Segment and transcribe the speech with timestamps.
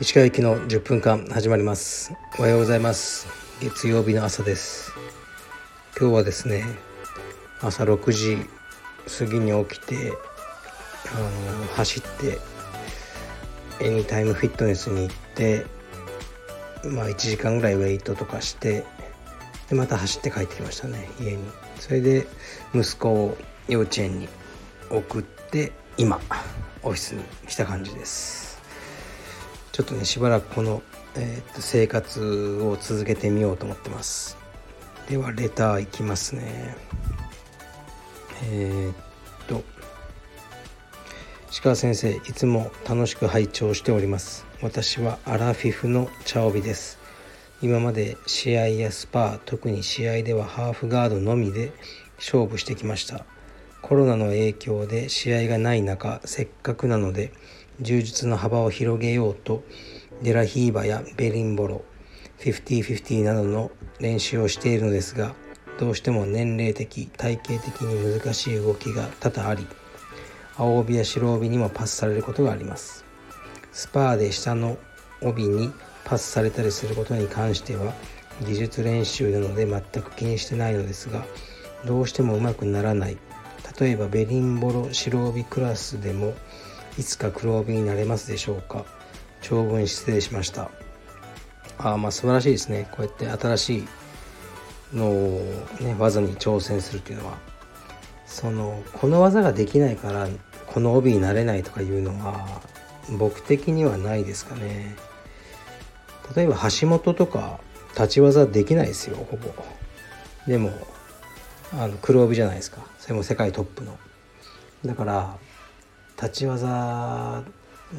[0.00, 2.14] 石川行きの10分間始まります。
[2.38, 3.28] おはようございます。
[3.60, 4.92] 月曜日の朝です。
[5.98, 6.64] 今日はですね
[7.60, 8.38] 朝6時
[9.18, 10.14] 過ぎに起きて
[11.14, 11.18] あ
[11.60, 12.38] の走って
[13.84, 15.66] エニタイムフィットネスに行って
[16.84, 18.84] まあ1時間ぐらいウェイトとかして
[19.68, 21.44] でまた走って帰ってきましたね家に。
[21.78, 22.26] それで
[22.74, 23.36] 息子を
[23.70, 24.28] 幼稚園に
[24.90, 26.20] 送って今
[26.82, 28.60] オフィスに来た感じです。
[29.70, 30.82] ちょっとねしばらくこの、
[31.14, 34.36] えー、と生活を続けてみようと思ってます。
[35.08, 36.76] ではレターいきますね。
[38.42, 38.94] えー、っ
[39.46, 39.62] と
[41.52, 44.46] 石川先生いつも楽しく拝聴しております。
[44.62, 46.98] 私はアラフィフの茶帯です。
[47.62, 51.72] 今まで試合やスパー特に試合ではハーフガードのみで
[52.16, 53.24] 勝負してきました。
[53.82, 57.32] コロナの影響で試合がない中せっかくなので
[57.80, 59.62] 柔術の幅を広げようと
[60.22, 61.84] デラヒーバやベリンボロ
[62.38, 65.34] 50-50などの練習をしているのですが
[65.78, 69.66] どうしても年齢的体型的に難しい動きが多々あり
[70.56, 73.06] 青帯や白帯にもパスされることがあります。
[73.72, 74.76] スパーで下の
[75.22, 75.72] 帯に
[76.04, 77.94] パスされたりすることに関しては
[78.46, 81.24] 技術練習なので全く気にしてないのですが
[81.86, 83.16] どうしてもうまくならない。
[83.78, 86.34] 例えばベリンボロ白帯クラスでも
[86.98, 88.84] いつか黒帯になれますでしょうか？
[89.42, 90.70] 長文失礼しました。
[91.78, 92.88] ああまあ素晴らしいですね。
[92.90, 93.88] こうやって新しい
[94.92, 95.40] のを、
[95.80, 97.38] ね、技に挑戦するっていうのは。
[98.26, 100.28] そのこの技ができないから
[100.66, 102.62] この帯になれないとかいうのは
[103.18, 104.94] 僕的にはないですかね。
[106.36, 107.58] 例えば橋本とか
[107.94, 109.52] 立ち技できないですよほぼ。
[110.46, 110.70] でも
[111.72, 112.78] あの黒帯じゃないですか。
[112.98, 113.96] それも世界トップの。
[114.84, 115.38] だから
[116.16, 117.44] 立ち技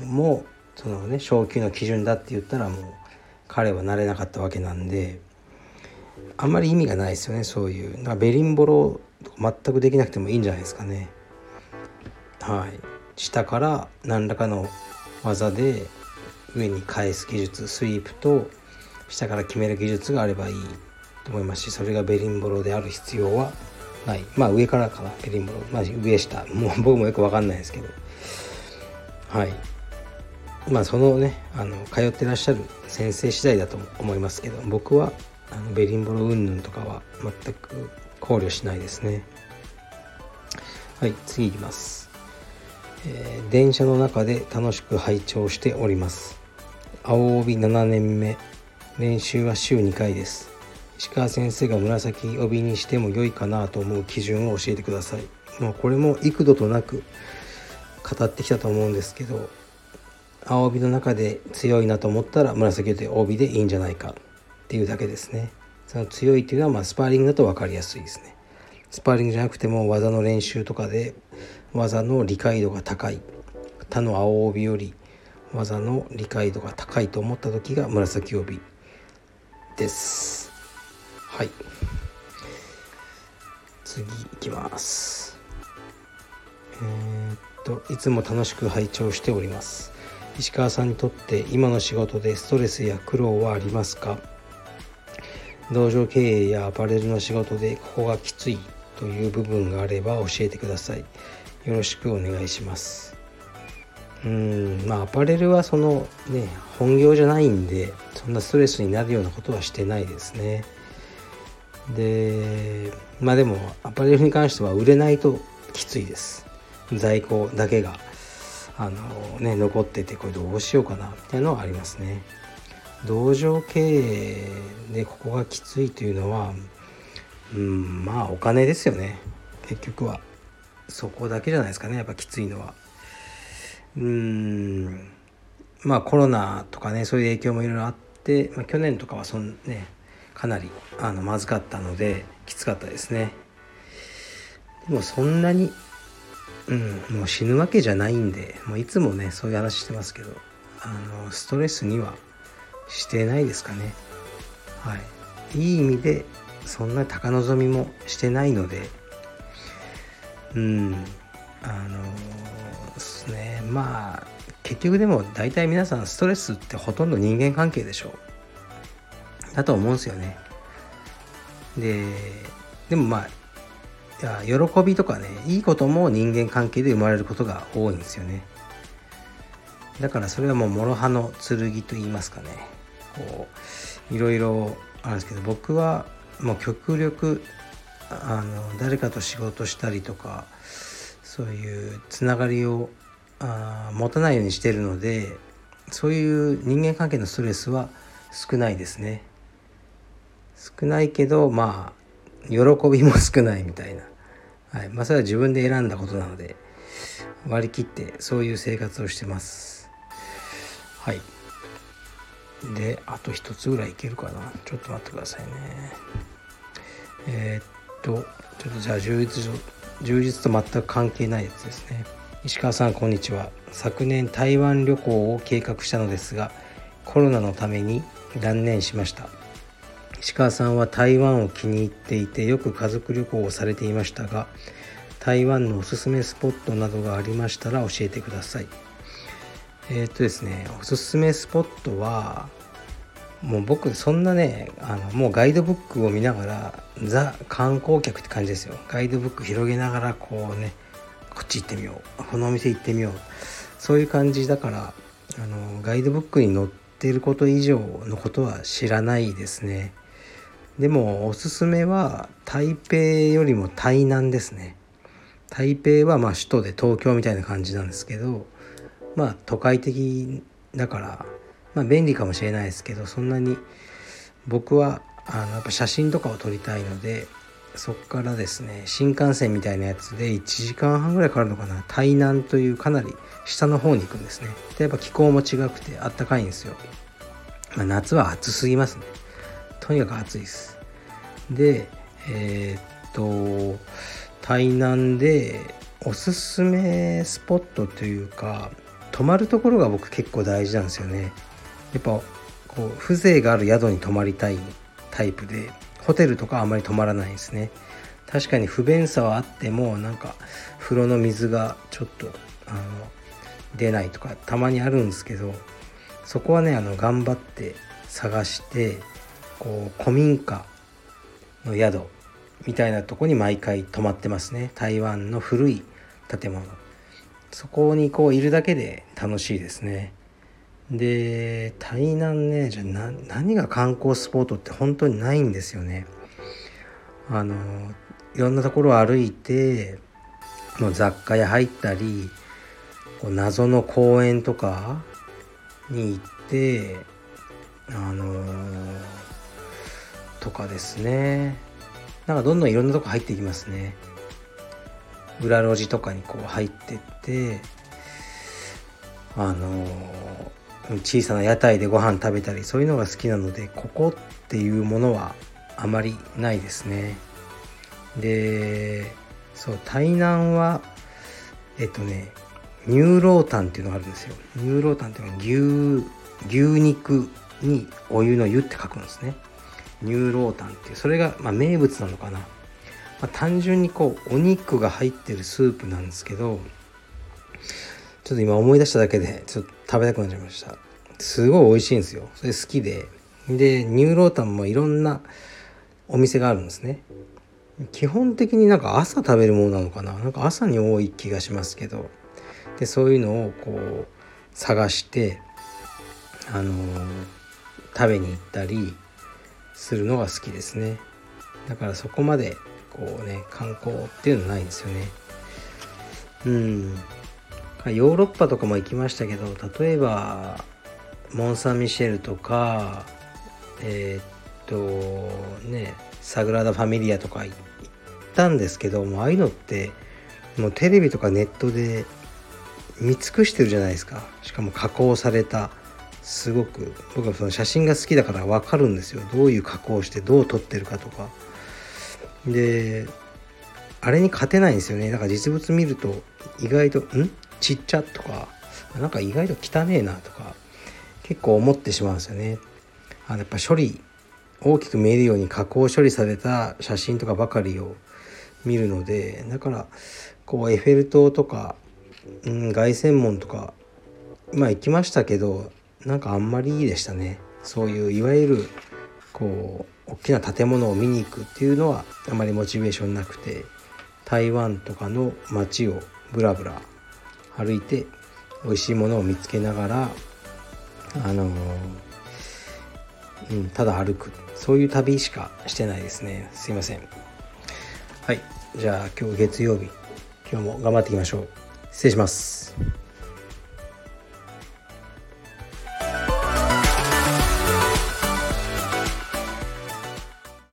[0.05, 2.93] もそのね昇級の基準だって言ったらもう
[3.47, 5.19] 彼はなれなかったわけなんで
[6.37, 7.97] あんまり意味がないですよねそういう。
[7.97, 8.99] だからベリンボロ
[9.37, 11.09] 全くできなくてもいいんじゃないですかね。
[12.41, 12.79] はい。
[13.15, 14.67] 下から何らかの
[15.23, 15.85] 技で
[16.55, 18.49] 上に返す技術スイープと
[19.09, 20.55] 下から決める技術があればいい。
[21.31, 23.51] 思いますしそれがベリンボロである必要は
[24.05, 24.23] ない。
[24.35, 25.59] まあ上からかなベリンボロ。
[25.71, 27.87] まあ上下もう 僕もよく分かんないですけど。
[29.29, 29.53] はい。
[30.69, 35.11] まあそのねあの通ってらっしゃる先生次第だと思いますけど僕は
[35.51, 37.01] あのベリンボロ云々とかは
[37.43, 39.23] 全く考慮しないですね。
[40.99, 42.11] はい次いきます、
[43.07, 46.39] えー、電車の中で楽しく拝聴しております。
[47.03, 48.37] 青帯7年目。
[48.99, 50.50] 練習は週2回です
[51.01, 55.23] 石川先生が紫帯にしても良いかなと思う基準を教えてください。
[55.59, 57.03] もうこれも幾度となく
[58.07, 59.49] 語ってきたと思うんですけど
[60.45, 64.13] 青帯の中で強いなと思ったら紫で帯でいいんじゃないかっ
[64.67, 65.49] ていうだけですね。
[65.87, 68.35] その強いっていうのはまスパーリングだと分かりやすいですね。
[68.91, 71.15] スパーリングじゃなくても技の練習とかで
[71.73, 73.19] 技の理解度が高い。
[73.89, 74.93] 他の青帯より
[75.51, 78.59] 技の理解度が高いと思った時が紫帯
[79.77, 80.50] です。
[81.41, 81.49] はい。
[83.83, 84.07] 次い
[84.39, 85.39] きます。
[86.79, 89.91] えー、っといつも楽しく拝聴しております。
[90.37, 94.19] 石川さんにとって今の仕事でストレスや苦労はありますか？
[95.71, 98.59] 道場経営やアパレルの仕事でここがきつい
[98.99, 100.99] という部分があれば教えてください。
[100.99, 101.05] よ
[101.73, 103.15] ろしくお願いします。
[104.23, 106.47] うんまあアパレルはそのね
[106.77, 110.63] 本業じゃないんでそんなストレスになるようなことはしてないですね。
[111.89, 115.39] でまあでもアパレルに関しては売れないと
[115.73, 116.45] きついです。
[116.93, 117.97] 在庫だけが
[118.77, 122.21] あのね残っててこれどうしようかなみたいなのはありますね。
[123.05, 124.47] 道場経営
[124.93, 126.53] でここがきついというのは
[127.55, 129.19] うんまあお金ですよね。
[129.67, 130.19] 結局は。
[130.87, 131.95] そこだけじゃないですかね。
[131.95, 132.73] やっぱきついのは。
[133.97, 135.07] うん
[135.83, 139.87] まあコロナとかねそういう影響もいろいろあって、まあ、去年とかはそんね
[140.41, 143.31] かなりあのまずかったのできつかったですね。
[144.89, 145.71] でもそんなに
[146.67, 150.31] うんもう死ぬわけじゃないんでもういつもねそういう話してますけど
[150.81, 150.87] あ
[151.25, 152.15] のストレスには
[152.89, 153.93] してないですかね。
[154.79, 154.95] は
[155.53, 155.59] い。
[155.59, 156.25] いい意味で
[156.65, 158.89] そんな高望みもしてないので
[160.55, 161.05] うん
[161.61, 162.03] あの
[162.95, 163.61] ですね。
[163.69, 164.27] まあ
[164.63, 168.30] 結局でも大体皆さんストレスってほとんど人間関係でしょう。
[169.53, 170.37] だと思うんですよね。
[171.77, 172.05] で
[172.89, 173.27] でもま
[174.23, 178.43] あ喜びとかねいいことも人間関係で生まれることが多いんですよね。
[179.99, 182.49] だからそれはもう諸刃の剣と言いますかね。
[183.15, 183.47] こ
[184.11, 186.05] ういろいろあるんですけど僕は
[186.39, 187.43] もう極力
[188.09, 190.45] あの誰かと仕事したりとか
[191.23, 192.89] そういうつながりを
[193.39, 195.37] あ持たないようにしてるので
[195.91, 197.89] そういう人間関係のストレスは
[198.31, 199.23] 少ないですね。
[200.61, 201.91] 少ないけどま
[202.45, 202.55] あ喜
[202.89, 204.03] びも少ないみたいな、
[204.71, 204.89] はい。
[204.89, 206.55] まあ、それは自分で選んだことなので
[207.47, 209.89] 割り切ってそういう生活をしてます。
[210.99, 211.21] はい。
[212.75, 214.53] であと一つぐらいいけるかな。
[214.65, 215.47] ちょっと待ってくださいね。
[217.27, 218.23] えー、っと
[218.59, 219.51] ちょっとじゃあ充実
[220.03, 222.05] 充実と全く関係ないやつですね。
[222.43, 223.49] 石川さんこんにちは。
[223.71, 226.51] 昨年台湾旅行を計画したのですが
[227.05, 228.03] コロナのために
[228.39, 229.40] 断念しました。
[230.21, 234.45] 石川さんは台湾を気に入っていてよく家族旅行をされていましたが
[235.19, 238.67] 台湾のおすすめスポットなどがありましたら教えてください。
[239.89, 242.49] えー、っとですねおすすめスポットは
[243.41, 248.75] もう僕そんなねあのもうガイドブックを見ながらザ観光客って感じですよ。
[248.89, 250.71] ガイドブック広げながらこうね
[251.31, 252.23] こっち行ってみよう。
[252.23, 253.13] このお店行ってみよう。
[253.79, 254.93] そういう感じだから
[255.39, 259.93] あのガイドブックに載ってること以上のことは知らないですね。
[260.79, 264.75] でもおすすめは台北よりも台南ですね。
[265.49, 268.45] 台北はまあ首都で東京みたいな感じなんですけど
[269.15, 270.41] まあ都会的
[270.75, 271.25] だから
[271.75, 273.57] まあ便利かもしれないですけどそんなに
[274.47, 277.27] 僕はあのやっぱ写真とかを撮りたいので
[277.75, 281.83] そっからですね新幹線みたいなやつで1時間半ぐらいかかるのかな。
[281.87, 283.13] 台南というかなり
[283.45, 284.47] 下の方に行くんですね。
[284.77, 286.75] でやっぱ気候も違くてあったかいんですよ、
[287.75, 289.03] まあ、夏は暑すぎますね。
[289.81, 290.77] とにかく暑いです。
[291.49, 291.89] で
[292.29, 293.77] えー、っと
[294.41, 295.59] 台南で
[296.05, 298.71] おすすめスポットというか
[299.11, 301.33] 泊まるところが僕結構大事なんですよね。
[301.93, 302.21] やっぱ
[302.67, 304.57] こう風情がある宿に泊まりたい
[305.09, 305.69] タイプで
[305.99, 307.69] ホテルとかあまり泊まらないですね。
[308.31, 310.35] 確かに不便さはあってもなんか
[310.79, 312.31] 風呂の水がちょっと
[312.65, 312.79] あの
[313.75, 315.53] 出ないとかたまにあるんですけど
[316.23, 317.75] そこはねあの頑張って
[318.07, 318.99] 探して
[319.61, 320.65] こう古民家
[321.65, 322.01] の宿
[322.65, 324.71] みたいなとこに毎回泊まってますね。
[324.73, 325.83] 台湾の古い
[326.27, 326.65] 建物。
[327.51, 330.13] そこにこういるだけで楽しいですね。
[330.89, 332.85] で台南ねじゃあ
[333.27, 336.07] 何が観光スポットって本当にないんですよね。
[337.29, 337.53] あの
[338.33, 339.99] いろんなところを歩いて
[340.79, 342.31] もう雑貨屋入ったり
[343.21, 345.03] こう謎の公園とか
[345.91, 346.97] に行って
[347.89, 349.20] あのー、
[350.41, 351.55] とかですね。
[352.27, 353.95] なんかどんどんいろんなとこ入っていきますね。
[355.41, 357.61] 裏路地とかにこう入ってって
[359.37, 359.87] あの
[361.03, 365.33] 小さな屋台でご飯食べたりそういうのが好きなのでここっていうものは
[365.77, 367.15] あまりないですね。
[368.17, 369.11] で
[369.55, 370.81] そう台南は
[371.79, 372.31] えっとね
[372.87, 374.35] 乳老炭っていうのがあるんですよ。
[374.57, 376.03] 乳老炭っていうのは
[376.49, 377.29] 牛牛肉
[377.61, 379.35] にお湯の湯って書くんですね。
[380.03, 382.45] 乳老炭っていうそれが、まあ、名物なのかな、ま
[383.23, 386.59] あ、単純にこうお肉が入ってるスープなんですけど
[388.23, 390.77] ちょっと今思い出しただけでちょっと食べたくなっちゃいました。
[391.19, 392.29] すごい美味しいんですよ。
[392.35, 393.05] それ好きで。
[393.49, 395.21] でニューロータンもいろんな
[396.07, 397.01] お店があるんですね。
[397.91, 400.13] 基本的になんか朝食べるものなのかな。
[400.13, 402.09] なんか朝に多い気がしますけど。
[402.79, 404.07] でそういうのをこう
[404.53, 405.39] 探して
[406.51, 406.97] あのー、
[407.95, 408.95] 食べに行ったり
[409.73, 410.97] するのが好きですね。
[411.67, 412.57] だからそこまで
[412.89, 415.09] こうね観光っていうのないんですよね。
[416.45, 416.95] うん。
[417.85, 419.47] ヨーロッパとかも行きましたけど
[419.79, 420.63] 例えば
[421.33, 423.05] モン・サン・ミシェルとか
[423.81, 424.23] えー、っ
[424.67, 427.57] とねサグラダ・ファミリアとか行っ
[428.35, 429.91] たんですけどもああいうのって
[430.57, 432.05] もうテレビとかネットで
[432.99, 434.21] 見尽くしてるじゃないですか。
[434.43, 435.71] しかも加工された
[436.21, 439.21] すごく僕はその写真が好きだから分かるんですよ。
[439.33, 441.29] どういう加工をしてどう撮ってるかとか。
[442.45, 443.07] で
[444.01, 445.11] あれに勝てないんですよね。
[445.11, 446.23] だから実物見ると
[446.59, 447.29] 意外とん？
[447.59, 448.47] ちっちゃとか。
[448.99, 450.55] なんか意外と汚ねえなとか。
[451.23, 452.57] 結構思ってしまうんですよね。
[453.27, 454.01] あのやっぱ処理
[454.59, 457.95] 大きく見えるように加工処理された写真とかばかりを
[458.65, 459.45] 見るので。
[459.47, 459.87] だから
[460.45, 461.75] こうエッフェル塔とか、
[462.43, 463.73] うん、凱旋門とか
[464.53, 465.71] まあ行きましたけど
[466.05, 467.39] なんかあんまりいいでしたね。
[467.63, 468.69] そういういわゆる
[469.33, 473.65] こう大きな建物を見に行くっていうのはあまりモチベーションなくて
[474.25, 475.99] 台湾とかの街を
[476.31, 476.81] ブラブラ
[477.57, 478.05] 歩いて
[478.63, 480.09] 美味しいものを見つけながら
[481.23, 481.51] あの
[483.49, 484.31] うん、ただ歩く。
[484.55, 486.49] そういう旅しかしてないですね。
[486.53, 487.07] すいません。
[488.25, 488.39] はい。
[488.77, 489.89] じゃあ今日月曜日。
[490.51, 491.47] 今日も頑張っていきましょう。
[491.91, 492.75] 失礼します。